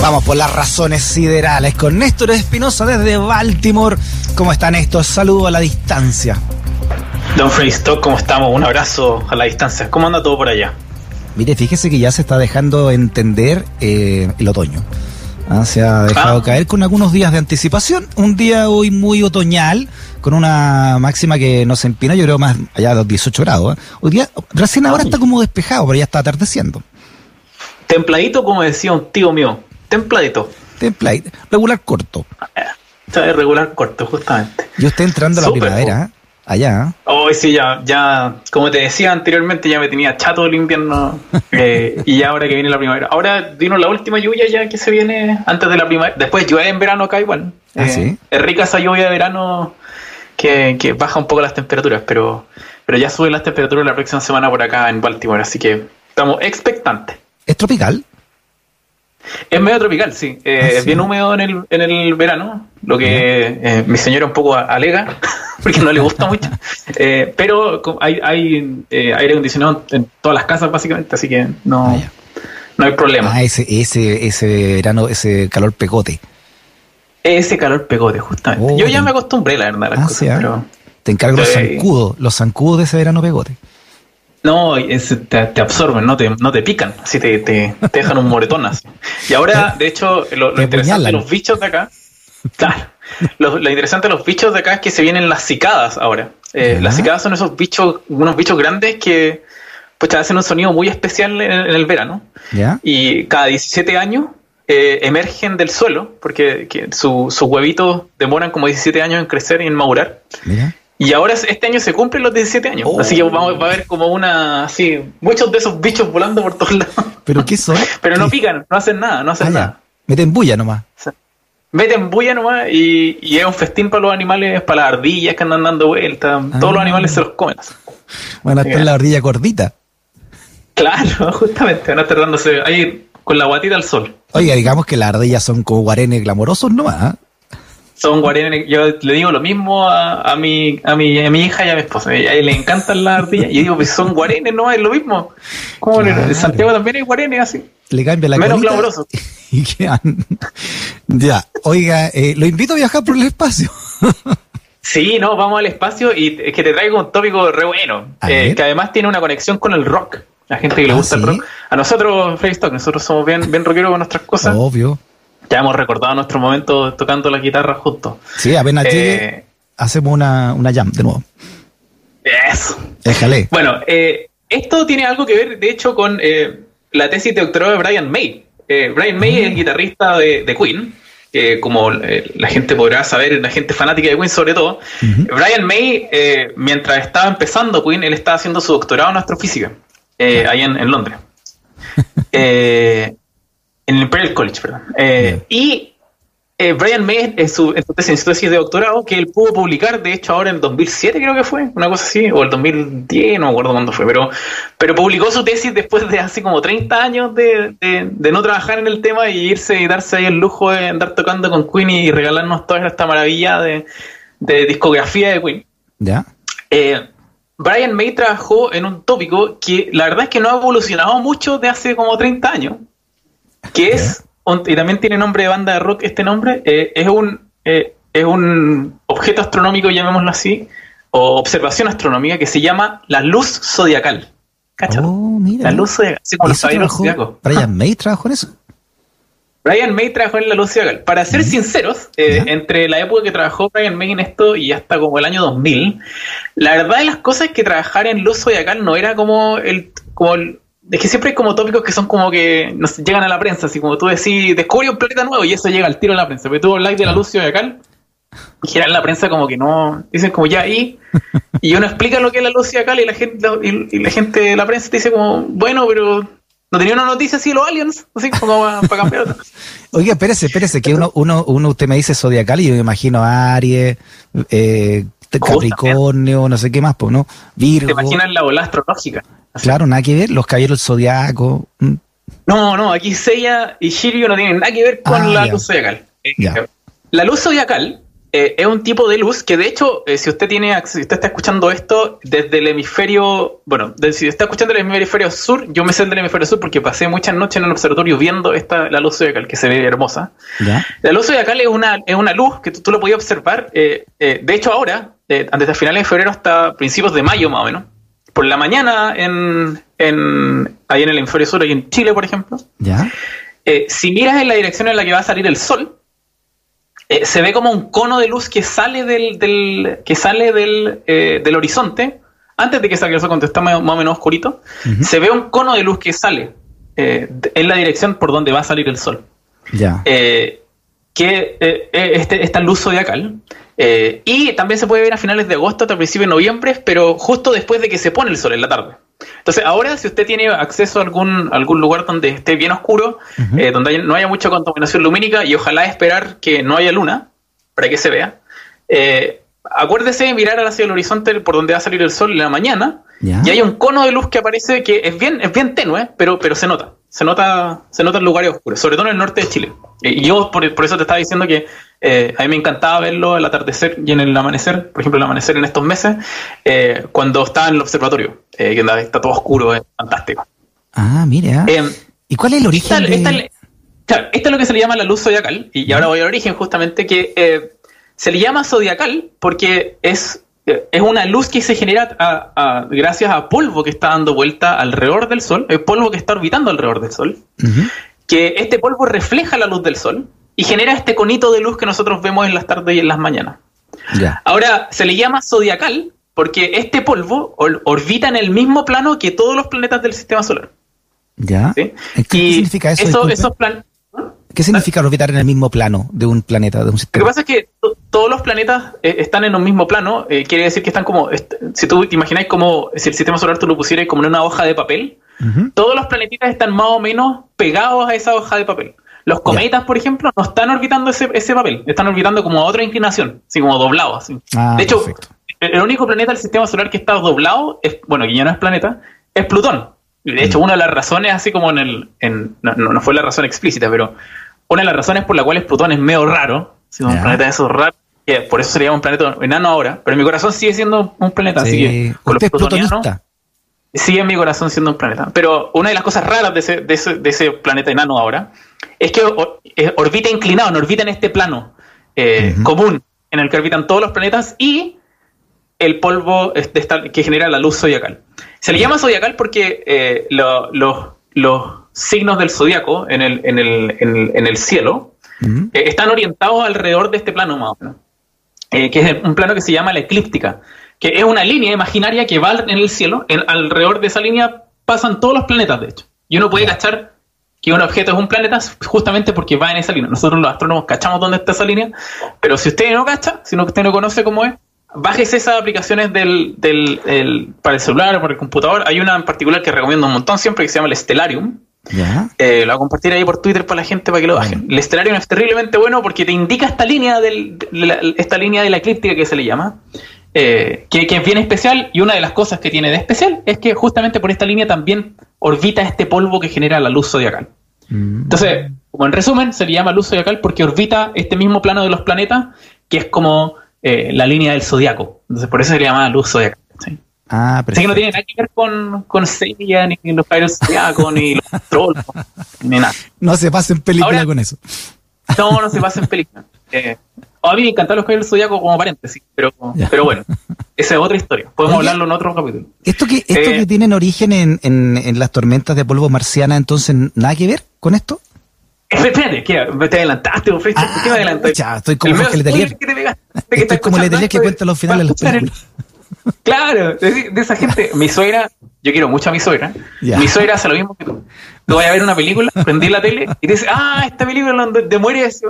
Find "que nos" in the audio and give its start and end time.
21.38-21.84, 252.30-252.96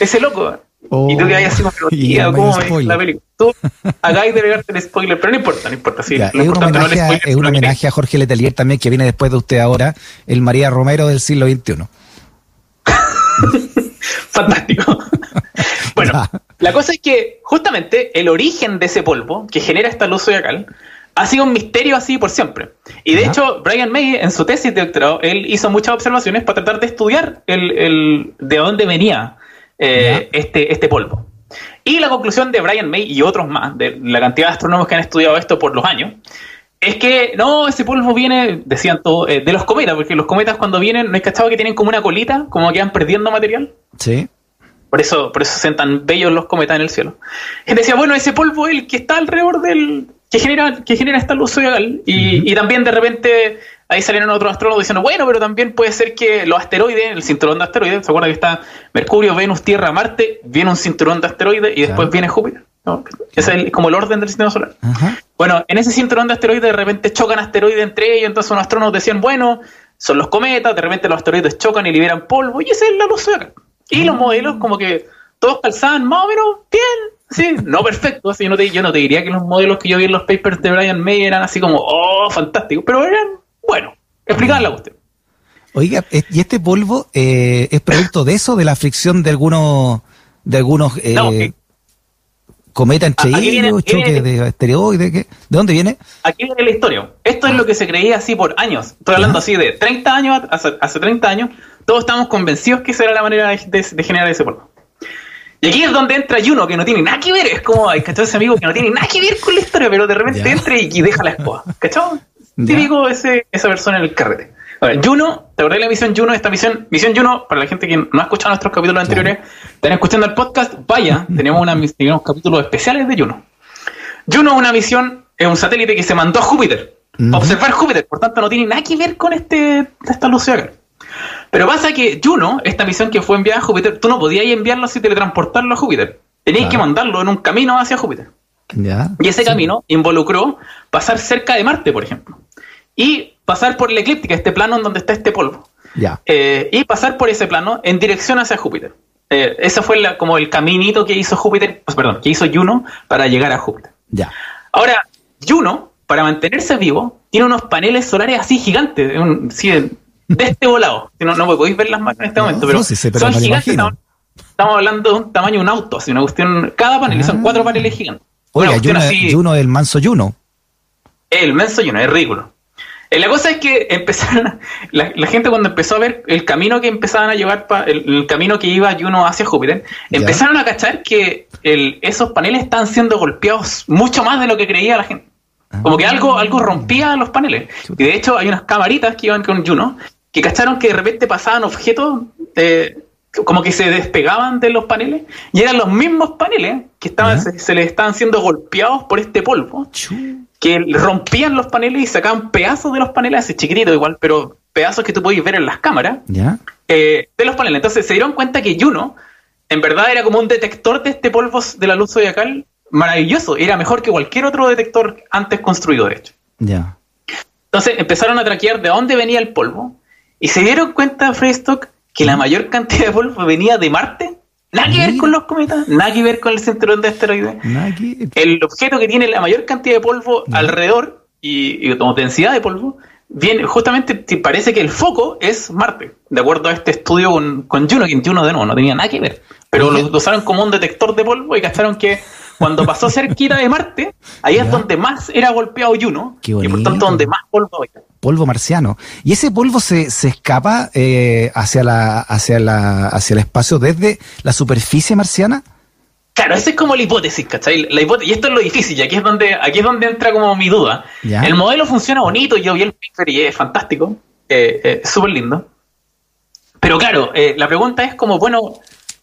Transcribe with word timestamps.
ese 0.00 0.20
loco. 0.20 0.58
Y 0.82 1.16
tú 1.16 1.26
que 1.26 1.34
hayas 1.34 1.54
sido 1.54 1.70
¿cómo 2.32 2.56
ves 2.56 2.84
la 2.84 2.98
película? 2.98 3.24
Tú 3.36 3.54
hagáis 4.02 4.34
de 4.34 4.42
pegarte 4.42 4.72
el 4.72 4.82
spoiler, 4.82 5.20
pero 5.20 5.32
no 5.32 5.38
importa, 5.38 5.68
no 5.68 5.74
importa. 5.74 6.02
Sí, 6.02 6.16
es, 6.16 6.34
un 6.34 6.56
homenaje, 6.56 7.00
a, 7.00 7.14
es 7.14 7.36
un 7.36 7.46
homenaje 7.46 7.86
a 7.86 7.90
Jorge 7.90 8.18
Letelier 8.18 8.52
también, 8.52 8.80
que 8.80 8.90
viene 8.90 9.04
después 9.04 9.30
de 9.30 9.36
usted 9.38 9.58
ahora, 9.58 9.94
el 10.26 10.40
María 10.40 10.70
Romero 10.70 11.06
del 11.06 11.20
siglo 11.20 11.46
XXI. 11.46 11.84
Fantástico. 14.30 14.98
bueno, 15.94 16.28
la 16.58 16.72
cosa 16.72 16.92
es 16.92 16.98
que 17.00 17.40
justamente 17.44 18.18
el 18.18 18.28
origen 18.28 18.78
de 18.78 18.86
ese 18.86 19.02
polvo 19.02 19.46
que 19.46 19.60
genera 19.60 19.88
esta 19.88 20.06
luz 20.06 20.24
zodiacal 20.24 20.66
ha 21.14 21.26
sido 21.26 21.44
un 21.44 21.52
misterio 21.52 21.96
así 21.96 22.18
por 22.18 22.30
siempre. 22.30 22.70
Y 23.04 23.14
de 23.14 23.26
hecho, 23.26 23.62
Brian 23.62 23.90
May, 23.90 24.16
en 24.16 24.30
su 24.30 24.44
tesis 24.44 24.74
de 24.74 24.80
doctorado, 24.80 25.20
él 25.22 25.44
hizo 25.46 25.68
muchas 25.68 25.94
observaciones 25.94 26.44
para 26.44 26.62
tratar 26.62 26.80
de 26.80 26.86
estudiar 26.86 27.42
el, 27.46 27.70
el 27.72 28.34
de 28.38 28.56
dónde 28.56 28.86
venía 28.86 29.36
eh, 29.80 30.28
este, 30.32 30.72
este 30.72 30.88
polvo. 30.88 31.26
Y 31.82 31.98
la 31.98 32.08
conclusión 32.08 32.52
de 32.52 32.60
Brian 32.60 32.88
May 32.88 33.10
y 33.10 33.22
otros 33.22 33.48
más, 33.48 33.76
de 33.76 33.98
la 34.02 34.20
cantidad 34.20 34.48
de 34.48 34.52
astrónomos 34.52 34.86
que 34.86 34.94
han 34.94 35.00
estudiado 35.00 35.36
esto 35.36 35.58
por 35.58 35.74
los 35.74 35.84
años, 35.84 36.12
es 36.80 36.96
que 36.96 37.32
no, 37.36 37.66
ese 37.68 37.84
polvo 37.84 38.14
viene, 38.14 38.62
decían 38.64 39.02
todos, 39.02 39.28
eh, 39.28 39.40
de 39.40 39.52
los 39.52 39.64
cometas, 39.64 39.94
porque 39.94 40.14
los 40.14 40.26
cometas 40.26 40.56
cuando 40.56 40.78
vienen, 40.78 41.10
¿no 41.10 41.16
es 41.16 41.22
cachado 41.22 41.48
que 41.48 41.56
tienen 41.56 41.74
como 41.74 41.88
una 41.88 42.02
colita, 42.02 42.46
como 42.48 42.72
que 42.72 42.78
van 42.78 42.92
perdiendo 42.92 43.30
material? 43.30 43.72
Sí. 43.98 44.28
Por 44.90 45.00
eso, 45.00 45.30
por 45.32 45.42
eso 45.42 45.58
se 45.58 45.72
tan 45.72 46.04
bellos 46.04 46.32
los 46.32 46.46
cometas 46.46 46.76
en 46.76 46.82
el 46.82 46.90
cielo. 46.90 47.16
Y 47.66 47.74
decía, 47.74 47.94
bueno, 47.94 48.14
ese 48.14 48.32
polvo 48.32 48.66
es 48.66 48.74
el 48.74 48.86
que 48.86 48.98
está 48.98 49.16
alrededor 49.16 49.62
del. 49.62 50.08
Que 50.30 50.38
genera, 50.38 50.82
que 50.84 50.96
genera 50.96 51.18
esta 51.18 51.34
luz 51.34 51.52
zodiacal. 51.52 52.02
Y, 52.06 52.50
y 52.50 52.54
también 52.54 52.84
de 52.84 52.90
repente 52.92 53.60
ahí 53.88 54.00
salieron 54.00 54.30
otros 54.30 54.52
astrólogos 54.52 54.84
diciendo, 54.84 55.02
bueno, 55.02 55.26
pero 55.26 55.40
también 55.40 55.72
puede 55.72 55.92
ser 55.92 56.14
que 56.14 56.46
los 56.46 56.60
asteroides, 56.60 57.10
el 57.10 57.22
cinturón 57.22 57.58
de 57.58 57.64
asteroides, 57.64 58.06
¿se 58.06 58.12
acuerdan 58.12 58.30
que 58.30 58.34
está 58.34 58.60
Mercurio, 58.94 59.34
Venus, 59.34 59.62
Tierra, 59.62 59.90
Marte? 59.90 60.40
Viene 60.44 60.70
un 60.70 60.76
cinturón 60.76 61.20
de 61.20 61.26
asteroides 61.26 61.76
y 61.76 61.82
después 61.82 62.08
viene 62.10 62.28
Júpiter. 62.28 62.64
Ese 63.34 63.66
es 63.66 63.72
como 63.72 63.88
el 63.88 63.94
orden 63.94 64.20
del 64.20 64.28
sistema 64.28 64.50
solar. 64.50 64.74
Bueno, 65.36 65.64
en 65.68 65.78
ese 65.78 65.90
cinturón 65.90 66.28
de 66.28 66.34
asteroides 66.34 66.62
de 66.62 66.72
repente 66.72 67.12
chocan 67.12 67.38
asteroides 67.38 67.82
entre 67.82 68.16
ellos, 68.16 68.28
entonces 68.28 68.50
unos 68.50 68.62
astrónomos 68.62 68.92
decían, 68.92 69.20
bueno, 69.20 69.60
son 69.96 70.18
los 70.18 70.28
cometas, 70.28 70.74
de 70.74 70.80
repente 70.80 71.08
los 71.08 71.18
asteroides 71.18 71.58
chocan 71.58 71.86
y 71.86 71.92
liberan 71.92 72.26
polvo, 72.26 72.60
y 72.62 72.70
esa 72.70 72.86
es 72.86 72.96
la 72.96 73.06
luz 73.06 73.22
solar. 73.22 73.52
Y 73.90 74.04
los 74.04 74.16
modelos 74.16 74.56
como 74.58 74.78
que 74.78 75.06
todos 75.38 75.60
calzaban 75.62 76.04
más 76.04 76.24
o 76.24 76.28
menos 76.28 76.44
bien, 76.70 77.18
sí, 77.30 77.56
no 77.64 77.82
perfecto, 77.82 78.30
así 78.30 78.44
yo 78.44 78.50
no, 78.50 78.56
te, 78.56 78.70
yo 78.70 78.82
no 78.82 78.92
te 78.92 78.98
diría 78.98 79.22
que 79.22 79.30
los 79.30 79.42
modelos 79.42 79.78
que 79.78 79.88
yo 79.88 79.98
vi 79.98 80.04
en 80.04 80.12
los 80.12 80.22
papers 80.22 80.60
de 80.62 80.70
Brian 80.70 81.00
May 81.00 81.22
eran 81.22 81.42
así 81.42 81.60
como, 81.60 81.78
oh, 81.78 82.30
fantástico, 82.30 82.82
pero 82.84 83.04
eran, 83.04 83.28
bueno, 83.66 83.94
explicarla 84.26 84.70
usted. 84.70 84.92
Oiga, 85.72 86.04
¿y 86.10 86.40
este 86.40 86.58
polvo 86.58 87.06
eh, 87.14 87.68
es 87.70 87.80
producto 87.80 88.24
de 88.24 88.34
eso, 88.34 88.56
de 88.56 88.64
la 88.64 88.74
fricción 88.74 89.22
de 89.22 89.30
algunos 89.30 90.00
de 90.42 90.56
algunos 90.56 90.96
eh, 90.98 91.52
cometa 92.72 93.06
entre 93.06 93.30
ellos, 93.30 93.84
choques 93.84 94.22
de 94.22 94.40
asteroides? 94.40 95.12
¿De 95.12 95.26
dónde 95.48 95.72
viene? 95.72 95.96
Aquí 96.24 96.44
viene 96.44 96.64
la 96.64 96.70
historia. 96.70 97.10
Esto 97.22 97.46
es 97.46 97.54
lo 97.54 97.66
que 97.66 97.74
se 97.76 97.86
creía 97.86 98.16
así 98.16 98.34
por 98.34 98.54
años. 98.56 98.96
Estoy 98.98 99.14
hablando 99.14 99.38
así 99.38 99.54
de 99.54 99.72
30 99.72 100.16
años, 100.16 100.42
hace, 100.50 100.76
hace 100.80 100.98
30 100.98 101.28
años, 101.28 101.50
todos 101.84 102.00
estamos 102.00 102.28
convencidos 102.28 102.80
que 102.80 102.90
esa 102.90 103.04
era 103.04 103.14
la 103.14 103.22
manera 103.22 103.48
de, 103.48 104.04
generar 104.04 104.28
ese 104.28 104.44
polvo. 104.44 104.69
Y 105.60 105.68
aquí 105.68 105.82
es 105.82 105.92
donde 105.92 106.14
entra 106.14 106.38
Juno, 106.44 106.66
que 106.66 106.76
no 106.76 106.84
tiene 106.84 107.02
nada 107.02 107.20
que 107.20 107.32
ver, 107.32 107.46
es 107.46 107.60
como, 107.60 107.86
¿cachado? 107.88 108.22
Ese 108.22 108.36
amigo 108.36 108.56
que 108.56 108.66
no 108.66 108.72
tiene 108.72 108.90
nada 108.90 109.06
que 109.06 109.20
ver 109.20 109.38
con 109.38 109.54
la 109.54 109.60
historia, 109.60 109.90
pero 109.90 110.06
de 110.06 110.14
repente 110.14 110.50
entra 110.50 110.78
y, 110.78 111.02
deja 111.02 111.22
la 111.22 111.30
escoba, 111.30 111.64
¿cachado? 111.78 112.18
Típico 112.56 113.08
ese, 113.08 113.46
esa 113.52 113.68
persona 113.68 113.98
en 113.98 114.04
el 114.04 114.14
carrete. 114.14 114.52
Juno, 115.04 115.50
te 115.54 115.62
acordás 115.62 115.78
de 115.78 115.84
la 115.84 115.90
misión 115.90 116.16
Juno, 116.16 116.32
esta 116.32 116.48
misión, 116.48 116.86
misión 116.90 117.14
Juno, 117.14 117.46
para 117.46 117.60
la 117.60 117.66
gente 117.66 117.86
que 117.86 117.96
no 117.98 118.08
ha 118.14 118.22
escuchado 118.22 118.50
nuestros 118.50 118.72
capítulos 118.72 119.02
anteriores, 119.02 119.38
están 119.74 119.92
escuchando 119.92 120.26
el 120.26 120.32
podcast, 120.32 120.74
vaya, 120.86 121.26
tenemos, 121.34 121.60
una, 121.60 121.78
tenemos 121.96 122.22
capítulos 122.22 122.60
especiales 122.62 123.06
de 123.06 123.18
Juno. 123.18 123.42
Juno 124.26 124.52
es 124.52 124.56
una 124.56 124.72
misión, 124.72 125.26
es 125.36 125.46
un 125.46 125.56
satélite 125.56 125.94
que 125.94 126.02
se 126.02 126.14
mandó 126.14 126.40
a 126.40 126.42
Júpiter, 126.42 126.96
para 127.12 127.36
observar 127.36 127.72
Júpiter, 127.72 128.06
por 128.06 128.18
tanto 128.18 128.40
no 128.40 128.48
tiene 128.48 128.66
nada 128.66 128.82
que 128.82 128.96
ver 128.96 129.18
con 129.18 129.34
este, 129.34 129.86
esta 130.08 130.28
luz 130.28 130.48
Pero 131.50 131.66
pasa 131.66 131.92
que 131.92 132.20
Juno, 132.22 132.60
esta 132.64 132.84
misión 132.84 133.10
que 133.10 133.22
fue 133.22 133.36
enviada 133.36 133.60
a 133.60 133.62
Júpiter, 133.62 133.98
tú 133.98 134.08
no 134.08 134.18
podías 134.18 134.44
enviarlo 134.46 134.84
así 134.84 135.00
teletransportarlo 135.00 135.74
a 135.74 135.76
Júpiter. 135.76 136.20
Tenías 136.44 136.70
que 136.70 136.78
mandarlo 136.78 137.20
en 137.20 137.28
un 137.28 137.36
camino 137.38 137.78
hacia 137.78 137.96
Júpiter. 137.96 138.30
Y 139.18 139.28
ese 139.28 139.44
camino 139.44 139.84
involucró 139.88 140.58
pasar 140.90 141.18
cerca 141.18 141.54
de 141.54 141.64
Marte, 141.64 141.92
por 141.92 142.04
ejemplo. 142.04 142.38
Y 142.94 143.34
pasar 143.44 143.76
por 143.76 143.90
la 143.90 144.00
eclíptica, 144.00 144.34
este 144.34 144.52
plano 144.52 144.76
en 144.76 144.82
donde 144.82 145.00
está 145.00 145.12
este 145.12 145.32
polvo. 145.32 145.68
Eh, 146.24 146.68
y 146.72 146.84
pasar 146.84 147.16
por 147.16 147.28
ese 147.28 147.46
plano 147.46 147.80
en 147.82 147.98
dirección 147.98 148.38
hacia 148.38 148.56
Júpiter. 148.56 148.94
Eh, 149.28 149.56
ese 149.58 149.82
fue 149.82 150.16
como 150.18 150.38
el 150.38 150.50
caminito 150.50 151.04
que 151.04 151.14
hizo 151.14 151.36
Júpiter, 151.36 151.82
pues, 151.84 151.96
perdón, 151.96 152.20
que 152.22 152.30
hizo 152.30 152.46
Juno 152.52 152.84
para 153.08 153.26
llegar 153.26 153.52
a 153.52 153.58
Júpiter. 153.58 153.92
Ya. 154.08 154.30
Ahora, 154.72 155.02
Juno, 155.46 155.90
para 156.06 156.22
mantenerse 156.22 156.76
vivo, 156.76 157.20
tiene 157.30 157.46
unos 157.46 157.62
paneles 157.62 158.06
solares 158.06 158.40
así 158.40 158.58
gigantes, 158.58 159.12
de, 160.36 160.44
este 160.44 160.66
volado. 160.66 161.10
No, 161.18 161.34
no 161.34 161.46
podéis 161.56 161.76
ver 161.76 161.90
las 161.90 162.00
máquinas 162.00 162.24
en 162.24 162.28
este 162.28 162.40
momento, 162.40 162.66
pero, 162.66 162.82
son 162.82 163.32
gigantes. 163.34 163.76
Estamos, 164.36 164.76
hablando 164.76 165.10
de 165.10 165.16
un 165.16 165.32
tamaño 165.32 165.54
de 165.56 165.60
un 165.60 165.68
auto, 165.68 165.98
así 165.98 166.10
una 166.10 166.20
cuestión. 166.20 166.72
Cada 166.76 167.00
panel, 167.00 167.22
son 167.24 167.38
ah. 167.38 167.40
cuatro 167.42 167.64
paneles 167.64 167.94
gigantes. 167.94 168.26
Oiga, 168.52 168.78
Juno, 168.82 169.00
Juno, 169.30 169.54
el 169.54 169.68
manso 169.68 169.98
Juno. 170.02 170.34
El 171.28 171.52
manso 171.52 171.82
Juno, 171.84 172.00
es 172.00 172.10
ridículo. 172.10 172.52
Eh, 173.10 173.18
la 173.18 173.28
cosa 173.28 173.50
es 173.50 173.56
que 173.58 173.88
empezaron, 173.90 174.60
la, 174.92 175.26
gente 175.26 175.50
cuando 175.50 175.68
empezó 175.68 175.96
a 175.96 175.98
ver 175.98 176.22
el 176.28 176.44
camino 176.44 176.80
que 176.80 176.88
empezaban 176.88 177.30
a 177.30 177.34
llevar, 177.34 177.66
el, 177.86 178.26
camino 178.26 178.58
que 178.58 178.68
iba 178.68 178.96
Juno 178.98 179.26
hacia 179.26 179.44
Júpiter, 179.44 179.84
empezaron 180.10 180.56
a 180.56 180.64
cachar 180.64 181.02
que 181.02 181.48
esos 181.62 182.30
paneles 182.30 182.62
estaban 182.62 182.86
siendo 182.86 183.18
golpeados 183.18 183.84
mucho 183.88 184.22
más 184.22 184.40
de 184.40 184.46
lo 184.46 184.56
que 184.56 184.66
creía 184.66 184.96
la 184.96 185.04
gente. 185.04 185.26
Como 185.82 185.96
que 185.96 186.04
algo, 186.04 186.36
algo 186.36 186.58
rompía 186.58 187.14
los 187.14 187.30
paneles. 187.30 187.68
Y 187.96 188.02
de 188.02 188.16
hecho 188.16 188.36
hay 188.36 188.48
unas 188.48 188.62
camaritas 188.62 189.14
que 189.14 189.26
iban 189.28 189.42
con 189.44 189.64
Juno 189.64 189.98
que 190.32 190.40
cacharon 190.40 190.78
que 190.78 190.88
de 190.88 190.94
repente 190.94 191.26
pasaban 191.26 191.64
objetos 191.64 192.22
eh, 192.56 192.96
como 193.44 193.62
que 193.62 193.72
se 193.72 193.90
despegaban 193.90 194.60
de 194.60 194.70
los 194.70 194.86
paneles 194.86 195.22
y 195.52 195.60
eran 195.60 195.78
los 195.78 195.88
mismos 195.88 196.32
paneles 196.32 196.82
que 196.98 197.08
estaban, 197.08 197.40
se, 197.40 197.74
les 197.74 197.86
estaban 197.86 198.14
siendo 198.14 198.40
golpeados 198.40 199.04
por 199.04 199.20
este 199.20 199.42
polvo 199.42 199.88
que 200.58 200.84
rompían 200.92 201.54
los 201.54 201.68
paneles 201.68 202.02
y 202.02 202.06
sacaban 202.06 202.50
pedazos 202.50 202.92
de 202.92 202.98
los 202.98 203.10
paneles, 203.10 203.40
así 203.40 203.54
chiquititos 203.54 203.94
igual, 203.94 204.18
pero 204.20 204.58
pedazos 204.72 205.04
que 205.04 205.12
tú 205.12 205.22
podéis 205.22 205.42
ver 205.44 205.54
en 205.54 205.64
las 205.64 205.78
cámaras 205.78 206.18
eh, 206.88 207.28
de 207.36 207.44
los 207.44 207.56
paneles. 207.56 207.78
Entonces 207.78 208.06
se 208.06 208.14
dieron 208.14 208.32
cuenta 208.32 208.60
que 208.62 208.76
Juno, 208.78 209.16
en 209.68 209.80
verdad, 209.80 210.10
era 210.10 210.22
como 210.22 210.38
un 210.38 210.48
detector 210.48 211.02
de 211.02 211.10
este 211.10 211.30
polvo 211.30 211.60
de 211.78 211.86
la 211.86 211.94
luz 211.94 212.12
zodiacal 212.12 212.66
maravilloso. 212.90 213.56
Era 213.56 213.76
mejor 213.76 214.02
que 214.02 214.10
cualquier 214.10 214.44
otro 214.44 214.68
detector 214.68 215.22
antes 215.30 215.60
construido, 215.60 216.06
de 216.06 216.16
hecho. 216.16 216.34
Ya. 216.58 216.96
Entonces 217.66 217.94
empezaron 217.98 218.38
a 218.38 218.44
traquear 218.44 218.82
de 218.82 218.88
dónde 218.88 219.14
venía 219.14 219.38
el 219.38 219.52
polvo 219.52 219.96
y 220.40 220.48
se 220.48 220.60
dieron 220.62 220.92
cuenta, 220.92 221.32
Freystock, 221.32 221.86
que 222.12 222.24
la 222.24 222.36
mayor 222.36 222.70
cantidad 222.70 223.06
de 223.06 223.12
polvo 223.12 223.44
venía 223.44 223.78
de 223.78 223.90
Marte 223.90 224.40
Nada 224.72 224.92
que 224.92 224.98
ver 224.98 225.16
con 225.16 225.32
los 225.32 225.44
cometas, 225.44 225.88
nada 225.88 226.12
que 226.12 226.22
ver 226.22 226.38
con 226.38 226.52
el 226.52 226.60
cinturón 226.60 227.00
de 227.00 227.08
asteroides. 227.08 227.56
El 228.34 228.62
objeto 228.62 228.98
que 228.98 229.08
tiene 229.08 229.26
la 229.26 229.40
mayor 229.40 229.64
cantidad 229.64 229.96
de 229.96 230.00
polvo 230.00 230.44
alrededor 230.52 231.26
y, 231.40 231.96
como 231.96 232.14
densidad 232.14 232.52
de 232.52 232.60
polvo, 232.60 232.98
viene 233.28 233.64
justamente 233.64 234.14
parece 234.36 234.72
que 234.72 234.80
el 234.80 234.88
foco 234.88 235.38
es 235.40 235.72
Marte, 235.72 236.12
de 236.28 236.40
acuerdo 236.40 236.68
a 236.68 236.72
este 236.72 236.92
estudio 236.92 237.32
con, 237.32 237.62
con 237.62 237.88
Juno, 237.88 238.06
que 238.06 238.22
Juno 238.24 238.46
de 238.46 238.52
nuevo 238.52 238.66
no 238.66 238.74
tenía 238.76 238.94
nada 238.94 239.08
que 239.08 239.18
ver. 239.18 239.42
Pero 239.70 239.90
lo, 239.90 240.16
usaron 240.16 240.42
como 240.42 240.62
un 240.62 240.70
detector 240.70 241.16
de 241.16 241.24
polvo 241.24 241.56
y 241.56 241.60
cacharon 241.60 241.96
que 241.96 242.20
cuando 242.60 242.84
pasó 242.84 243.08
cerquita 243.08 243.56
de 243.56 243.70
Marte, 243.70 244.14
ahí 244.42 244.58
es 244.58 244.70
donde 244.70 244.98
más 244.98 245.30
era 245.30 245.50
golpeado 245.50 245.94
Juno, 245.98 246.36
y 246.44 246.68
por 246.68 246.82
tanto 246.82 247.06
donde 247.06 247.26
más 247.26 247.40
polvo 247.50 247.78
había 247.78 248.04
polvo 248.20 248.44
marciano. 248.44 248.98
Y 249.24 249.32
ese 249.32 249.50
polvo 249.50 249.80
se, 249.80 250.10
se 250.10 250.28
escapa 250.28 250.90
eh, 250.92 251.50
hacia, 251.54 251.82
la, 251.82 252.20
hacia, 252.20 252.60
la, 252.60 253.06
hacia 253.06 253.32
el 253.32 253.40
espacio 253.40 253.78
desde 253.78 254.18
la 254.42 254.52
superficie 254.52 255.16
marciana. 255.16 255.62
Claro, 256.34 256.54
esa 256.54 256.68
es 256.68 256.76
como 256.76 256.94
la 256.96 257.02
hipótesis, 257.02 257.46
¿cachai? 257.46 257.86
La 257.88 258.02
hipótesis, 258.02 258.28
y 258.28 258.34
esto 258.34 258.48
es 258.48 258.52
lo 258.52 258.60
difícil, 258.60 258.98
y 258.98 259.00
aquí 259.00 259.16
es 259.16 259.22
donde, 259.22 259.54
aquí 259.54 259.78
es 259.78 259.84
donde 259.84 260.08
entra 260.08 260.30
como 260.30 260.54
mi 260.54 260.68
duda. 260.68 261.06
El 261.22 261.54
modelo 261.54 261.86
funciona 261.86 262.20
bonito, 262.20 262.58
yo 262.58 262.74
vi 262.74 262.82
el 262.82 262.92
paper 262.92 263.30
y 263.30 263.40
es 263.40 263.56
fantástico, 263.56 264.16
eh, 264.50 264.82
eh 264.84 265.00
súper 265.02 265.30
lindo. 265.30 265.66
Pero 266.78 266.98
claro, 266.98 267.30
eh, 267.34 267.54
la 267.56 267.68
pregunta 267.68 268.04
es 268.04 268.16
como, 268.16 268.38
bueno, 268.38 268.74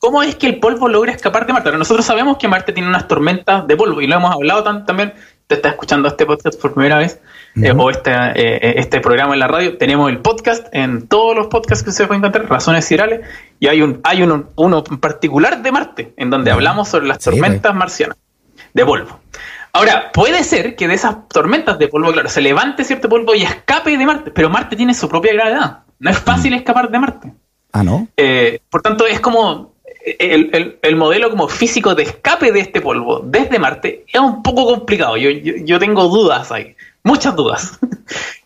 ¿cómo 0.08 0.24
es 0.24 0.36
que 0.36 0.48
el 0.48 0.60
polvo 0.62 0.88
logra 0.88 1.12
escapar 1.12 1.46
de 1.46 1.52
Marte? 1.52 1.70
nosotros 1.74 2.06
sabemos 2.06 2.38
que 2.38 2.48
Marte 2.48 2.72
tiene 2.72 2.88
unas 2.88 3.10
tormentas 3.10 3.68
de 3.68 3.76
polvo, 3.76 4.00
y 4.00 4.08
lo 4.08 4.16
hemos 4.16 4.34
hablado 4.34 4.64
también, 4.86 5.14
te 5.48 5.56
estás 5.56 5.74
escuchando 5.74 6.08
este 6.08 6.26
podcast 6.26 6.58
por 6.62 6.74
primera 6.74 6.98
vez, 6.98 7.20
eh, 7.62 7.74
o 7.78 7.90
este, 7.90 8.12
eh, 8.14 8.76
este 8.78 9.02
programa 9.02 9.34
en 9.34 9.42
la 9.42 9.50
radio, 9.50 9.78
tenemos 9.78 10.10
el 10.10 10.20
podcast 10.20 10.66
en 10.72 11.10
todos 11.10 11.36
los 11.36 11.48
podcasts 11.48 11.84
que 11.84 11.92
se 11.92 12.08
pueden 12.08 12.22
encontrar, 12.22 12.50
Razones 12.50 12.88
Cirales, 12.88 13.20
y 13.60 13.68
hay 13.68 13.82
un 13.82 14.00
hay 14.06 14.24
uno, 14.24 14.46
uno 14.56 14.82
en 14.90 14.98
particular 14.98 15.62
de 15.62 15.72
Marte, 15.74 16.14
en 16.16 16.30
donde 16.30 16.52
hablamos 16.52 16.88
sobre 16.88 17.08
las 17.08 17.20
tormentas 17.20 17.76
marcianas 17.76 18.16
de 18.74 18.86
polvo. 18.86 19.20
Ahora, 19.74 20.14
puede 20.14 20.42
ser 20.46 20.78
que 20.78 20.88
de 20.88 20.94
esas 20.94 21.28
tormentas 21.28 21.78
de 21.80 21.90
polvo, 21.90 22.14
claro, 22.14 22.30
se 22.30 22.40
levante 22.40 22.86
cierto 22.86 23.10
polvo 23.10 23.36
y 23.36 23.44
escape 23.44 23.98
de 23.98 24.06
Marte, 24.06 24.32
pero 24.32 24.50
Marte 24.50 24.78
tiene 24.78 24.94
su 24.94 25.10
propia 25.10 25.34
gravedad. 25.34 25.80
No 26.00 26.10
es 26.10 26.18
fácil 26.18 26.54
escapar 26.54 26.90
de 26.90 26.98
Marte. 26.98 27.34
Ah, 27.74 27.84
¿no? 27.84 28.08
Eh, 28.16 28.62
por 28.70 28.82
tanto, 28.82 29.06
es 29.06 29.20
como 29.20 29.77
el, 30.20 30.96
modelo 30.96 31.30
como 31.30 31.48
físico 31.48 31.94
de 31.94 32.04
escape 32.04 32.52
de 32.52 32.62
este 32.62 32.82
polvo 32.82 33.22
desde 33.24 33.60
Marte 33.60 34.06
es 34.08 34.20
un 34.20 34.42
poco 34.42 34.66
complicado. 34.66 35.18
Yo, 35.18 35.30
yo, 35.30 35.80
tengo 35.80 36.08
dudas 36.08 36.52
ahí, 36.52 36.76
muchas 37.04 37.36
dudas. 37.36 37.80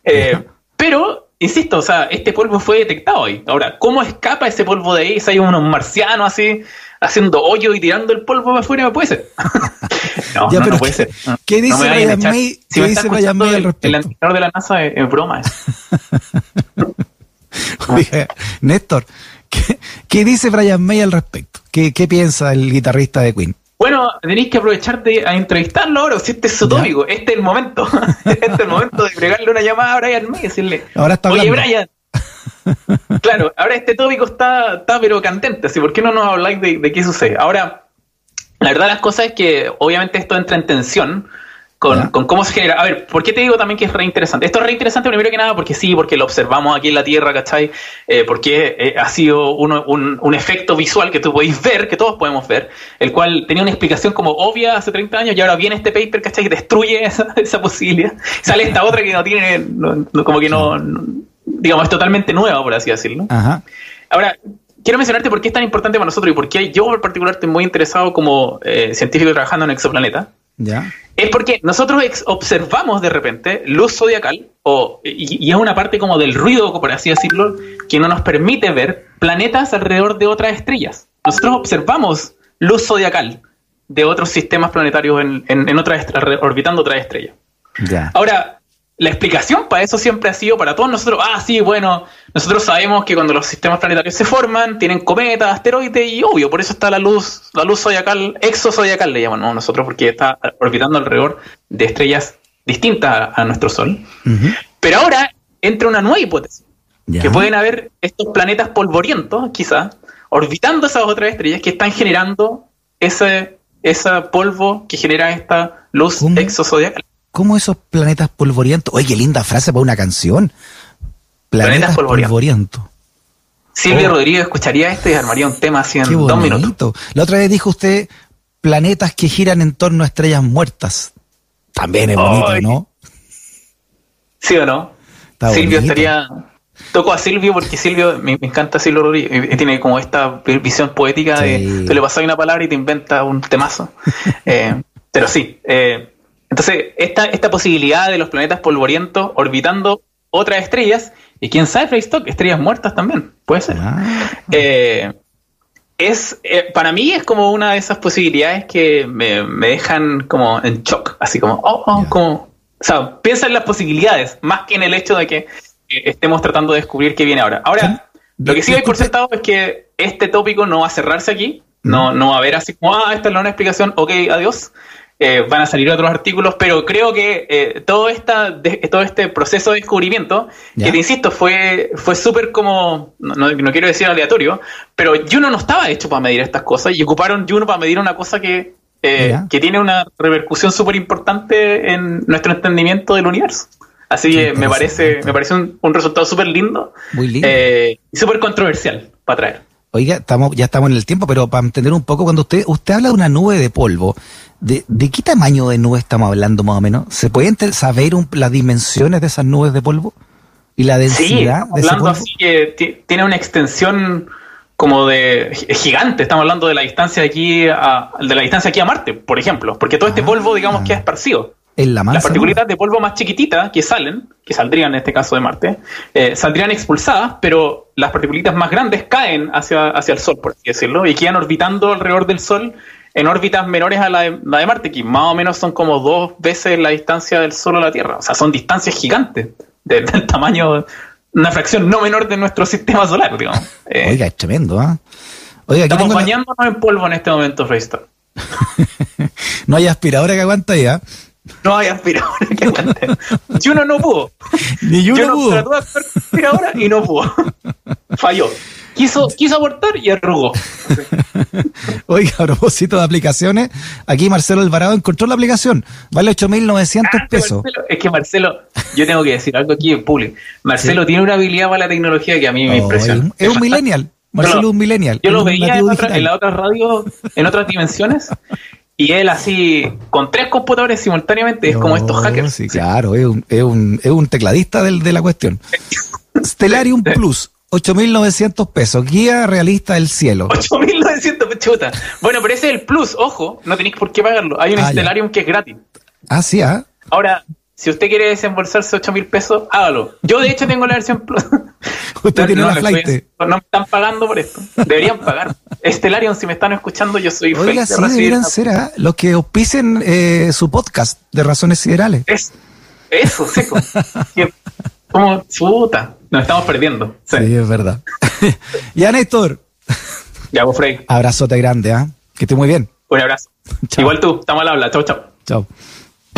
Eh, 0.03 0.35
pero, 0.75 1.27
insisto, 1.37 1.77
o 1.77 1.81
sea, 1.83 2.05
este 2.05 2.33
polvo 2.33 2.59
fue 2.59 2.79
detectado 2.79 3.25
ahí. 3.25 3.43
Ahora, 3.45 3.77
¿cómo 3.77 4.01
escapa 4.01 4.47
ese 4.47 4.63
polvo 4.63 4.95
de 4.95 5.03
ahí? 5.03 5.19
Si 5.19 5.29
hay 5.29 5.37
unos 5.37 5.61
marcianos 5.61 6.33
así 6.33 6.63
haciendo 6.99 7.43
hoyo 7.43 7.75
y 7.75 7.79
tirando 7.79 8.13
el 8.13 8.21
polvo 8.25 8.45
para 8.45 8.61
afuera, 8.61 8.91
puede 8.91 9.07
ser. 9.09 9.29
no, 10.33 10.49
no, 10.49 10.77
puede 10.79 10.93
ser. 10.93 11.09
¿Qué 11.45 11.61
dice 11.61 11.87
Brian 11.87 12.19
May? 12.19 12.59
¿Qué 12.73 12.81
dice 12.87 13.09
Brian 13.09 13.37
May 13.37 13.49
al 13.49 13.63
respecto? 13.65 13.87
El 13.89 13.95
administrador 13.95 14.33
de 14.33 14.39
la 14.39 14.51
NASA 14.55 14.85
es, 14.85 15.07
broma. 15.07 15.43
Néstor, 18.61 19.05
¿qué, 20.07 20.25
dice 20.25 20.49
Brian 20.49 20.81
May 20.81 21.01
al 21.01 21.11
respecto? 21.11 21.59
¿Qué, 21.71 21.93
¿Qué 21.93 22.07
piensa 22.07 22.53
el 22.53 22.71
guitarrista 22.71 23.21
de 23.21 23.33
Queen? 23.33 23.55
Bueno, 23.81 24.09
tenéis 24.21 24.49
que 24.49 24.59
aprovechar 24.59 25.01
de 25.01 25.25
a 25.25 25.33
entrevistarlo 25.33 26.01
ahora, 26.01 26.19
si 26.19 26.33
este 26.33 26.47
es 26.47 26.55
su 26.55 26.69
tópico, 26.69 27.07
este 27.07 27.31
es 27.31 27.37
el 27.37 27.43
momento. 27.43 27.87
este 28.25 28.51
es 28.51 28.59
el 28.59 28.67
momento 28.67 29.03
de 29.03 29.09
fregarle 29.09 29.49
una 29.49 29.61
llamada 29.61 29.95
a 29.95 29.99
Brian 29.99 30.29
May 30.29 30.41
y 30.41 30.43
decirle, 30.43 30.85
ahora 30.93 31.15
está 31.15 31.31
oye 31.31 31.49
Brian, 31.49 31.89
claro, 33.23 33.51
ahora 33.57 33.73
este 33.73 33.95
tópico 33.95 34.25
está, 34.25 34.75
está 34.75 34.99
pero 34.99 35.19
candente, 35.19 35.65
así, 35.65 35.79
¿por 35.79 35.93
qué 35.93 36.03
no 36.03 36.11
nos 36.11 36.27
habláis 36.27 36.61
de, 36.61 36.91
qué 36.91 37.03
sucede? 37.03 37.37
Ahora, 37.39 37.87
la 38.59 38.69
verdad 38.69 38.85
las 38.85 38.99
cosas 38.99 39.27
es 39.27 39.33
que 39.33 39.71
obviamente 39.79 40.19
esto 40.19 40.35
entra 40.35 40.57
en 40.57 40.67
tensión 40.67 41.27
con, 41.81 42.11
cómo 42.27 42.43
se 42.43 42.53
genera. 42.53 42.75
A 42.75 42.83
ver, 42.83 43.07
¿por 43.07 43.23
qué 43.23 43.33
te 43.33 43.41
digo 43.41 43.57
también 43.57 43.75
que 43.75 43.85
es 43.85 43.93
re 43.93 44.03
interesante? 44.03 44.45
Esto 44.45 44.59
es 44.59 44.65
re 44.65 44.71
interesante 44.71 45.09
primero 45.09 45.31
que 45.31 45.37
nada 45.37 45.55
porque 45.55 45.73
sí, 45.73 45.95
porque 45.95 46.15
lo 46.15 46.25
observamos 46.25 46.77
aquí 46.77 46.89
en 46.89 46.93
la 46.93 47.03
Tierra, 47.03 47.33
¿cachai? 47.33 47.71
Eh, 48.05 48.23
porque 48.23 48.75
eh, 48.77 48.95
ha 48.99 49.09
sido 49.09 49.55
un, 49.55 50.19
un, 50.21 50.33
efecto 50.35 50.75
visual 50.75 51.09
que 51.09 51.19
tú 51.19 51.33
podéis 51.33 51.59
ver, 51.63 51.87
que 51.87 51.97
todos 51.97 52.19
podemos 52.19 52.47
ver, 52.47 52.69
el 52.99 53.11
cual 53.11 53.45
tenía 53.47 53.63
una 53.63 53.71
explicación 53.71 54.13
como 54.13 54.29
obvia 54.29 54.77
hace 54.77 54.91
30 54.91 55.17
años 55.17 55.35
y 55.35 55.41
ahora 55.41 55.55
viene 55.55 55.75
este 55.75 55.91
paper, 55.91 56.21
¿cachai? 56.21 56.43
Que 56.43 56.51
destruye 56.51 57.03
esa, 57.03 57.33
esa 57.35 57.59
posibilidad. 57.59 58.13
Sale 58.43 58.61
esta 58.61 58.83
otra 58.83 59.01
que 59.01 59.11
no 59.11 59.23
tiene, 59.23 59.65
como 60.23 60.39
que 60.39 60.49
no 60.49 60.77
digamos, 61.47 61.85
es 61.85 61.89
totalmente 61.89 62.31
nueva, 62.31 62.61
por 62.61 62.75
así 62.75 62.91
decirlo. 62.91 63.25
Ahora, 64.11 64.37
quiero 64.83 64.99
mencionarte 64.99 65.31
por 65.31 65.41
qué 65.41 65.47
es 65.47 65.53
tan 65.53 65.63
importante 65.63 65.97
para 65.97 66.05
nosotros 66.05 66.31
y 66.31 66.35
por 66.35 66.47
qué 66.47 66.71
yo 66.71 66.93
en 66.93 67.01
particular 67.01 67.33
estoy 67.33 67.49
muy 67.49 67.63
interesado 67.63 68.13
como 68.13 68.59
eh, 68.63 68.93
científico 68.93 69.31
trabajando 69.33 69.65
en 69.65 69.71
exoplaneta. 69.71 70.29
¿Ya? 70.57 70.91
Es 71.15 71.29
porque 71.29 71.59
nosotros 71.63 72.03
observamos 72.25 73.01
de 73.01 73.09
repente 73.09 73.63
luz 73.65 73.97
zodiacal, 73.97 74.47
o, 74.63 75.01
y, 75.03 75.49
es 75.49 75.55
una 75.55 75.75
parte 75.75 75.99
como 75.99 76.17
del 76.17 76.33
ruido, 76.33 76.79
por 76.79 76.91
así 76.91 77.09
decirlo, 77.09 77.55
que 77.89 77.99
no 77.99 78.07
nos 78.07 78.21
permite 78.21 78.71
ver 78.71 79.07
planetas 79.19 79.73
alrededor 79.73 80.17
de 80.17 80.27
otras 80.27 80.53
estrellas. 80.53 81.07
Nosotros 81.25 81.55
observamos 81.57 82.35
luz 82.59 82.87
zodiacal 82.87 83.41
de 83.87 84.05
otros 84.05 84.29
sistemas 84.29 84.71
planetarios 84.71 85.21
en, 85.21 85.43
en, 85.47 85.77
orbitando 86.41 86.81
otras 86.81 87.01
estrellas. 87.01 87.35
Ya. 87.89 88.11
Ahora, 88.13 88.60
la 89.01 89.09
explicación 89.09 89.65
para 89.67 89.81
eso 89.81 89.97
siempre 89.97 90.29
ha 90.29 90.33
sido 90.35 90.57
para 90.57 90.75
todos 90.75 90.87
nosotros, 90.87 91.19
ah, 91.23 91.41
sí, 91.41 91.59
bueno, 91.59 92.05
nosotros 92.35 92.63
sabemos 92.63 93.03
que 93.03 93.15
cuando 93.15 93.33
los 93.33 93.47
sistemas 93.47 93.79
planetarios 93.79 94.13
se 94.13 94.25
forman, 94.25 94.77
tienen 94.77 94.99
cometas, 94.99 95.51
asteroides, 95.51 96.07
y 96.07 96.21
obvio, 96.21 96.51
por 96.51 96.61
eso 96.61 96.73
está 96.73 96.91
la 96.91 96.99
luz, 96.99 97.49
la 97.55 97.63
luz 97.63 97.79
zodiacal, 97.79 98.37
exozodiacal 98.41 99.11
le 99.11 99.23
llamamos 99.23 99.55
nosotros, 99.55 99.85
porque 99.85 100.09
está 100.09 100.37
orbitando 100.59 100.99
alrededor 100.99 101.39
de 101.69 101.85
estrellas 101.85 102.35
distintas 102.63 103.29
a, 103.35 103.43
nuestro 103.43 103.69
Sol. 103.69 104.05
Pero 104.79 104.99
ahora 104.99 105.33
entra 105.63 105.89
una 105.89 106.03
nueva 106.03 106.19
hipótesis, 106.19 106.63
que 107.11 107.31
pueden 107.31 107.55
haber 107.55 107.89
estos 108.01 108.27
planetas 108.31 108.69
polvorientos, 108.69 109.49
quizá, 109.51 109.89
orbitando 110.29 110.85
esas 110.85 111.05
otras 111.05 111.31
estrellas 111.31 111.59
que 111.61 111.71
están 111.71 111.91
generando 111.91 112.65
ese, 112.99 113.57
ese 113.81 114.11
polvo 114.31 114.85
que 114.87 114.97
genera 114.97 115.31
esta 115.31 115.87
luz 115.91 116.21
exozodiacal. 116.37 117.03
¿Cómo 117.31 117.55
esos 117.55 117.77
planetas 117.89 118.29
polvorientos? 118.29 118.93
Oye, 118.93 119.07
qué 119.07 119.15
linda 119.15 119.43
frase 119.43 119.71
para 119.71 119.81
una 119.81 119.95
canción. 119.95 120.51
Planetas, 121.49 121.95
polvorientos. 121.95 122.83
Silvio 123.73 124.07
oh. 124.07 124.11
Rodríguez 124.15 124.41
escucharía 124.41 124.91
esto 124.91 125.09
y 125.09 125.13
armaría 125.13 125.47
un 125.47 125.55
tema 125.55 125.79
así 125.79 125.99
en 125.99 126.27
dos 126.27 126.37
minutos. 126.37 126.93
La 127.13 127.23
otra 127.23 127.37
vez 127.37 127.49
dijo 127.49 127.69
usted 127.69 128.09
planetas 128.59 129.15
que 129.15 129.27
giran 129.27 129.61
en 129.61 129.73
torno 129.73 130.03
a 130.03 130.07
estrellas 130.07 130.43
muertas. 130.43 131.13
También 131.73 132.09
es 132.09 132.17
bonito, 132.17 132.61
¿no? 132.61 132.87
¿Sí 134.39 134.57
o 134.57 134.65
no? 134.65 134.91
Silvio 135.53 135.79
estaría. 135.79 136.27
Toco 136.91 137.13
a 137.13 137.17
Silvio 137.17 137.53
porque 137.53 137.77
Silvio, 137.77 138.17
me, 138.19 138.33
encanta 138.33 138.79
Silvio 138.79 139.03
Rodríguez, 139.03 139.55
tiene 139.55 139.79
como 139.79 139.99
esta 139.99 140.41
visión 140.61 140.93
poética 140.95 141.39
de 141.39 141.85
tú 141.85 141.93
le 141.93 142.01
pasas 142.01 142.23
una 142.23 142.35
palabra 142.35 142.63
y 142.63 142.67
te 142.67 142.75
inventa 142.75 143.23
un 143.23 143.41
temazo. 143.41 143.89
Eh, 144.45 144.81
pero 145.11 145.27
sí, 145.27 145.59
eh, 145.63 146.10
entonces, 146.51 146.87
esta, 146.97 147.25
esta 147.25 147.49
posibilidad 147.49 148.11
de 148.11 148.17
los 148.17 148.29
planetas 148.29 148.59
polvorientos 148.59 149.31
orbitando 149.35 150.01
otras 150.29 150.61
estrellas, 150.61 151.13
y 151.39 151.49
quién 151.49 151.65
sabe, 151.65 151.87
Freystock, 151.87 152.27
estrellas 152.27 152.59
muertas 152.59 152.93
también, 152.93 153.31
puede 153.45 153.61
ser. 153.61 153.77
Ah. 153.79 154.03
Eh, 154.51 155.13
es, 155.97 156.39
eh, 156.43 156.69
para 156.73 156.91
mí 156.91 157.11
es 157.11 157.23
como 157.23 157.51
una 157.51 157.71
de 157.71 157.77
esas 157.77 157.99
posibilidades 157.99 158.65
que 158.65 159.07
me, 159.07 159.43
dejan 159.65 160.27
como 160.27 160.61
en 160.61 160.83
shock, 160.83 161.15
así 161.19 161.39
como, 161.39 161.53
oh, 161.63 161.83
oh 161.87 162.05
como, 162.09 162.31
o 162.33 162.83
sea, 162.83 163.21
piensa 163.21 163.47
en 163.47 163.53
las 163.53 163.63
posibilidades, 163.63 164.37
más 164.41 164.63
que 164.67 164.75
en 164.75 164.83
el 164.83 164.93
hecho 164.93 165.15
de 165.15 165.27
que 165.27 165.47
estemos 165.87 166.41
tratando 166.41 166.73
de 166.73 166.81
descubrir 166.81 167.15
qué 167.15 167.23
viene 167.23 167.41
ahora. 167.41 167.61
Ahora, 167.63 168.09
lo 168.37 168.53
que 168.53 168.61
sí 168.61 168.73
hay 168.73 168.81
por 168.81 168.97
sentado 168.97 169.29
es 169.31 169.39
que 169.39 169.91
este 169.97 170.27
tópico 170.27 170.65
no 170.65 170.81
va 170.81 170.87
a 170.87 170.89
cerrarse 170.89 171.31
aquí, 171.31 171.63
no, 171.83 172.13
no 172.13 172.29
va 172.29 172.35
a 172.35 172.37
haber 172.39 172.55
así 172.55 172.73
como, 172.73 172.95
ah, 172.95 173.13
esta 173.13 173.29
es 173.29 173.33
la 173.33 173.41
una 173.41 173.49
explicación, 173.49 173.93
ok, 173.95 174.11
adiós. 174.31 174.71
Eh, 175.23 175.45
van 175.47 175.61
a 175.61 175.65
salir 175.67 175.87
otros 175.91 176.09
artículos, 176.09 176.55
pero 176.57 176.83
creo 176.83 177.13
que 177.13 177.45
eh, 177.47 177.81
todo, 177.85 178.09
esta, 178.09 178.59
todo 178.89 179.03
este 179.03 179.27
proceso 179.27 179.69
de 179.69 179.81
descubrimiento, 179.81 180.47
que 180.75 180.91
te 180.91 180.97
insisto, 180.97 181.29
fue, 181.29 181.91
fue 181.93 182.15
súper 182.15 182.51
como, 182.51 183.13
no, 183.19 183.71
quiero 183.71 183.85
decir 183.85 184.07
aleatorio, 184.07 184.59
pero 184.95 185.13
Juno 185.31 185.51
no 185.51 185.57
estaba 185.57 185.91
hecho 185.91 186.09
para 186.09 186.21
medir 186.21 186.39
estas 186.41 186.63
cosas 186.63 186.95
y 186.95 187.03
ocuparon 187.03 187.47
Juno 187.47 187.67
para 187.67 187.77
medir 187.77 187.99
una 187.99 188.15
cosa 188.15 188.39
que, 188.39 188.73
eh, 189.03 189.37
que 189.47 189.59
tiene 189.59 189.79
una 189.79 190.07
repercusión 190.17 190.71
súper 190.71 190.95
importante 190.95 191.91
en 191.91 192.23
nuestro 192.25 192.53
entendimiento 192.53 193.13
del 193.13 193.27
universo. 193.27 193.67
Así 194.09 194.31
que 194.31 194.53
me 194.53 194.67
parece, 194.67 195.19
me 195.23 195.33
parece 195.33 195.53
un, 195.53 195.77
un 195.81 195.93
resultado 195.93 196.25
súper 196.25 196.47
lindo, 196.47 196.95
Muy 197.13 197.27
lindo. 197.27 197.47
y 197.47 197.99
súper 198.17 198.39
controversial 198.39 199.11
para 199.23 199.37
traer. 199.37 199.70
Oiga, 199.93 200.15
estamos, 200.17 200.55
ya 200.55 200.65
estamos 200.65 200.89
en 200.89 200.95
el 200.95 201.05
tiempo, 201.05 201.27
pero 201.27 201.47
para 201.47 201.65
entender 201.65 201.91
un 201.91 202.03
poco, 202.03 202.23
cuando 202.23 202.43
usted, 202.43 202.63
usted 202.65 202.93
habla 202.93 203.09
de 203.09 203.13
una 203.13 203.27
nube 203.27 203.57
de 203.57 203.69
polvo, 203.69 204.15
¿de, 204.61 204.85
qué 205.11 205.21
tamaño 205.21 205.67
de 205.67 205.77
nube 205.77 205.99
estamos 205.99 206.29
hablando 206.29 206.63
más 206.63 206.77
o 206.77 206.81
menos? 206.81 207.05
¿Se 207.09 207.29
puede 207.29 207.53
saber 207.73 208.13
las 208.31 208.51
dimensiones 208.51 209.19
de 209.19 209.27
esas 209.27 209.43
nubes 209.43 209.73
de 209.73 209.81
polvo? 209.81 210.13
¿Y 210.77 210.85
la 210.85 210.97
densidad 210.97 211.65
sí, 211.65 211.71
hablando 211.75 212.07
así 212.07 212.33
que 212.39 213.03
tiene 213.05 213.25
una 213.25 213.35
extensión 213.35 214.29
como 214.77 215.07
de 215.07 215.51
gigante, 215.69 216.23
estamos 216.23 216.43
hablando 216.43 216.67
de 216.67 216.73
la 216.73 216.81
distancia 216.81 217.21
aquí 217.21 217.67
a, 217.67 218.11
de 218.19 218.33
la 218.33 218.41
distancia 218.41 218.69
aquí 218.69 218.79
a 218.79 218.85
Marte, 218.85 219.13
por 219.13 219.39
ejemplo, 219.39 219.77
porque 219.77 219.97
todo 219.97 220.07
este 220.07 220.21
ah. 220.21 220.25
polvo, 220.25 220.55
digamos, 220.55 220.83
que 220.83 220.93
es 220.93 220.99
esparcido. 220.99 221.53
Las 221.75 222.23
partículas 222.23 222.67
de 222.67 222.75
polvo 222.75 222.99
más 222.99 223.13
chiquititas 223.13 223.71
que 223.71 223.81
salen, 223.81 224.27
que 224.45 224.53
saldrían 224.53 224.93
en 224.93 224.99
este 224.99 225.13
caso 225.13 225.35
de 225.35 225.41
Marte, 225.41 225.77
eh, 226.13 226.35
saldrían 226.35 226.69
expulsadas, 226.69 227.35
pero 227.41 227.91
las 227.95 228.11
partículas 228.11 228.53
más 228.53 228.69
grandes 228.69 229.03
caen 229.03 229.49
hacia, 229.53 229.89
hacia 229.89 230.13
el 230.13 230.19
Sol, 230.19 230.37
por 230.37 230.51
así 230.51 230.61
decirlo, 230.65 231.05
y 231.05 231.15
quedan 231.15 231.37
orbitando 231.37 231.93
alrededor 231.93 232.27
del 232.27 232.39
Sol 232.39 232.73
en 233.13 233.27
órbitas 233.27 233.67
menores 233.67 233.99
a 233.99 234.09
la 234.09 234.21
de, 234.21 234.65
Marte, 234.65 234.91
que 234.91 235.03
más 235.03 235.23
o 235.23 235.35
menos 235.35 235.57
son 235.57 235.71
como 235.71 235.99
dos 235.99 236.33
veces 236.39 236.77
la 236.77 236.89
distancia 236.89 237.39
del 237.39 237.51
Sol 237.53 237.77
a 237.77 237.79
la 237.79 237.91
Tierra. 237.91 238.17
O 238.17 238.21
sea, 238.21 238.35
son 238.35 238.51
distancias 238.51 238.95
gigantes, 238.95 239.49
del 239.83 240.27
tamaño, 240.27 240.85
una 241.33 241.51
fracción 241.51 241.89
no 241.89 242.01
menor 242.01 242.27
de 242.27 242.37
nuestro 242.37 242.65
sistema 242.65 243.07
solar, 243.07 243.37
digamos. 243.37 243.61
Eh, 243.93 244.11
Oiga, 244.11 244.25
es 244.25 244.37
tremendo, 244.37 244.79
¿ah? 244.79 244.97
estamos 245.67 246.13
bañándonos 246.13 246.65
en 246.65 246.75
polvo 246.75 247.07
en 247.07 247.13
este 247.13 247.29
momento, 247.29 247.67
Freystar. 247.67 248.05
no 249.67 249.75
hay 249.75 249.87
aspiradora 249.87 250.33
que 250.33 250.39
aguanta 250.39 250.77
ya. 250.77 251.01
No 251.63 251.77
hay 251.77 251.87
aspiradora 251.87 252.47
que 252.57 252.65
aguante. 252.65 253.07
Juno 253.63 253.85
no 253.85 253.97
pudo. 253.99 254.31
Ni 254.81 255.05
no 255.05 255.33
pudo. 255.33 255.49
trató 255.51 255.69
de 255.69 255.77
aspiradora 255.77 256.71
y 256.75 256.89
no 256.89 257.03
pudo. 257.03 257.33
Falló. 258.17 258.49
Quiso, 258.93 259.29
quiso 259.37 259.55
abortar 259.55 259.91
y 259.95 260.09
arrugó. 260.09 260.51
Oiga, 262.07 262.31
a 262.39 262.45
propósito 262.45 262.97
de 262.97 263.03
aplicaciones, 263.03 263.69
aquí 264.05 264.29
Marcelo 264.29 264.61
Alvarado 264.61 264.93
encontró 264.93 265.27
la 265.27 265.35
aplicación. 265.35 265.85
Vale 266.11 266.31
8.900 266.31 267.09
ah, 267.13 267.27
pesos. 267.29 267.63
es 267.87 267.97
que 267.97 268.09
Marcelo, 268.09 268.63
yo 268.95 269.07
tengo 269.07 269.23
que 269.23 269.31
decir 269.31 269.55
algo 269.55 269.71
aquí 269.71 269.93
en 269.93 270.03
público. 270.03 270.35
Marcelo 270.63 271.05
tiene 271.05 271.23
una 271.23 271.35
habilidad 271.35 271.69
para 271.69 271.85
la 271.85 271.87
tecnología 271.87 272.37
que 272.39 272.49
a 272.49 272.51
mí 272.51 272.67
me 272.67 272.77
impresiona. 272.77 273.31
Es 273.37 273.47
un 273.47 273.61
millennial. 273.61 274.09
Marcelo 274.33 274.59
es 274.59 274.67
un 274.67 274.77
millennial. 274.77 275.19
Yo 275.23 275.31
lo 275.31 275.45
veía 275.45 275.77
en, 275.77 275.89
otra, 275.89 276.15
en 276.15 276.23
la 276.25 276.35
otra 276.35 276.51
radio, 276.51 277.05
en 277.35 277.45
otras 277.45 277.67
dimensiones, 277.67 278.29
y 279.05 279.11
él 279.13 279.29
así, 279.29 279.85
con 280.09 280.31
tres 280.31 280.47
computadores 280.47 280.99
simultáneamente, 280.99 281.69
es 281.69 281.77
como 281.77 281.95
estos 281.97 282.21
hackers. 282.21 282.53
Sí, 282.53 282.67
claro, 282.67 283.15
es 283.15 283.25
un, 283.25 283.45
es 283.49 283.63
un, 283.63 283.99
es 284.03 284.11
un 284.11 284.27
tecladista 284.27 284.83
del, 284.83 285.01
de 285.01 285.13
la 285.13 285.21
cuestión. 285.21 285.59
Stellarium 286.43 287.03
Plus, 287.03 287.51
8.900 287.71 288.71
pesos. 288.71 289.05
Guía 289.05 289.47
realista 289.47 289.93
del 289.95 290.07
cielo. 290.09 290.47
8.900 290.49 291.57
chuta. 291.59 291.91
Bueno, 292.21 292.39
pero 292.41 292.53
ese 292.53 292.67
es 292.69 292.73
el 292.73 292.81
plus. 292.81 293.15
Ojo, 293.17 293.61
no 293.65 293.77
tenéis 293.77 293.95
por 293.95 294.11
qué 294.11 294.21
pagarlo. 294.23 294.59
Hay 294.61 294.73
un 294.73 294.79
Ah, 294.79 294.83
ya. 294.83 294.89
Stellarium 294.91 295.29
que 295.29 295.41
es 295.41 295.45
gratis. 295.45 295.75
Ah, 296.29 296.41
sí, 296.41 296.61
ah. 296.61 296.85
Ahora, 297.09 297.45
si 297.81 297.89
usted 297.89 298.09
quiere 298.09 298.29
desembolsarse 298.29 298.95
8.000 298.95 299.27
pesos, 299.27 299.63
hágalo. 299.71 300.13
Yo, 300.21 300.39
de 300.39 300.49
hecho, 300.51 300.67
tengo 300.67 300.85
la 300.85 300.93
versión 300.93 301.21
plus. 301.21 301.43
Usted 302.23 302.45
tiene 302.45 302.63
una 302.63 302.73
les 302.75 302.79
flight. 302.81 302.97
estoy- 303.07 303.25
no 303.39 303.47
me 303.47 303.57
están 303.57 303.85
pagando 303.87 304.27
por 304.27 304.37
esto. 304.37 304.61
Deberían 304.75 305.17
pagar. 305.17 305.55
Stellarium, 305.83 306.35
si 306.35 306.45
me 306.45 306.53
están 306.53 306.73
escuchando, 306.73 307.17
yo 307.17 307.31
soy 307.31 307.55
Oiga, 307.55 307.81
de 307.81 307.87
sí, 307.87 307.95
deberían 307.99 308.45
ser 308.45 308.69
ah, 308.69 308.91
los 308.97 309.15
que 309.15 309.31
auspicen 309.31 310.03
eh, 310.05 310.51
su 310.53 310.69
podcast 310.69 311.19
de 311.31 311.43
razones 311.43 311.79
siderales. 311.79 312.23
Es- 312.27 312.51
eso, 313.09 313.47
seco. 313.47 313.77
Como 315.11 315.43
chuta. 315.49 316.15
Nos 316.29 316.43
estamos 316.43 316.63
perdiendo. 316.65 317.15
Sí. 317.25 317.37
Sí, 317.39 317.55
es 317.55 317.67
verdad. 317.67 317.99
ya, 318.93 319.11
Néstor. 319.11 319.59
Ya, 320.51 320.63
vos, 320.65 320.77
Frey. 320.77 321.03
Abrazote 321.07 321.57
grande, 321.57 321.91
¿ah? 321.93 322.07
Que 322.35 322.45
esté 322.45 322.55
muy 322.55 322.67
bien. 322.67 322.89
Un 323.09 323.19
abrazo. 323.19 323.49
Chao. 323.87 324.01
Igual 324.03 324.19
tú. 324.19 324.39
Estamos 324.39 324.61
al 324.61 324.67
habla. 324.69 324.91
Chau, 324.91 325.01
chau. 325.03 325.17
Chao. 325.45 325.67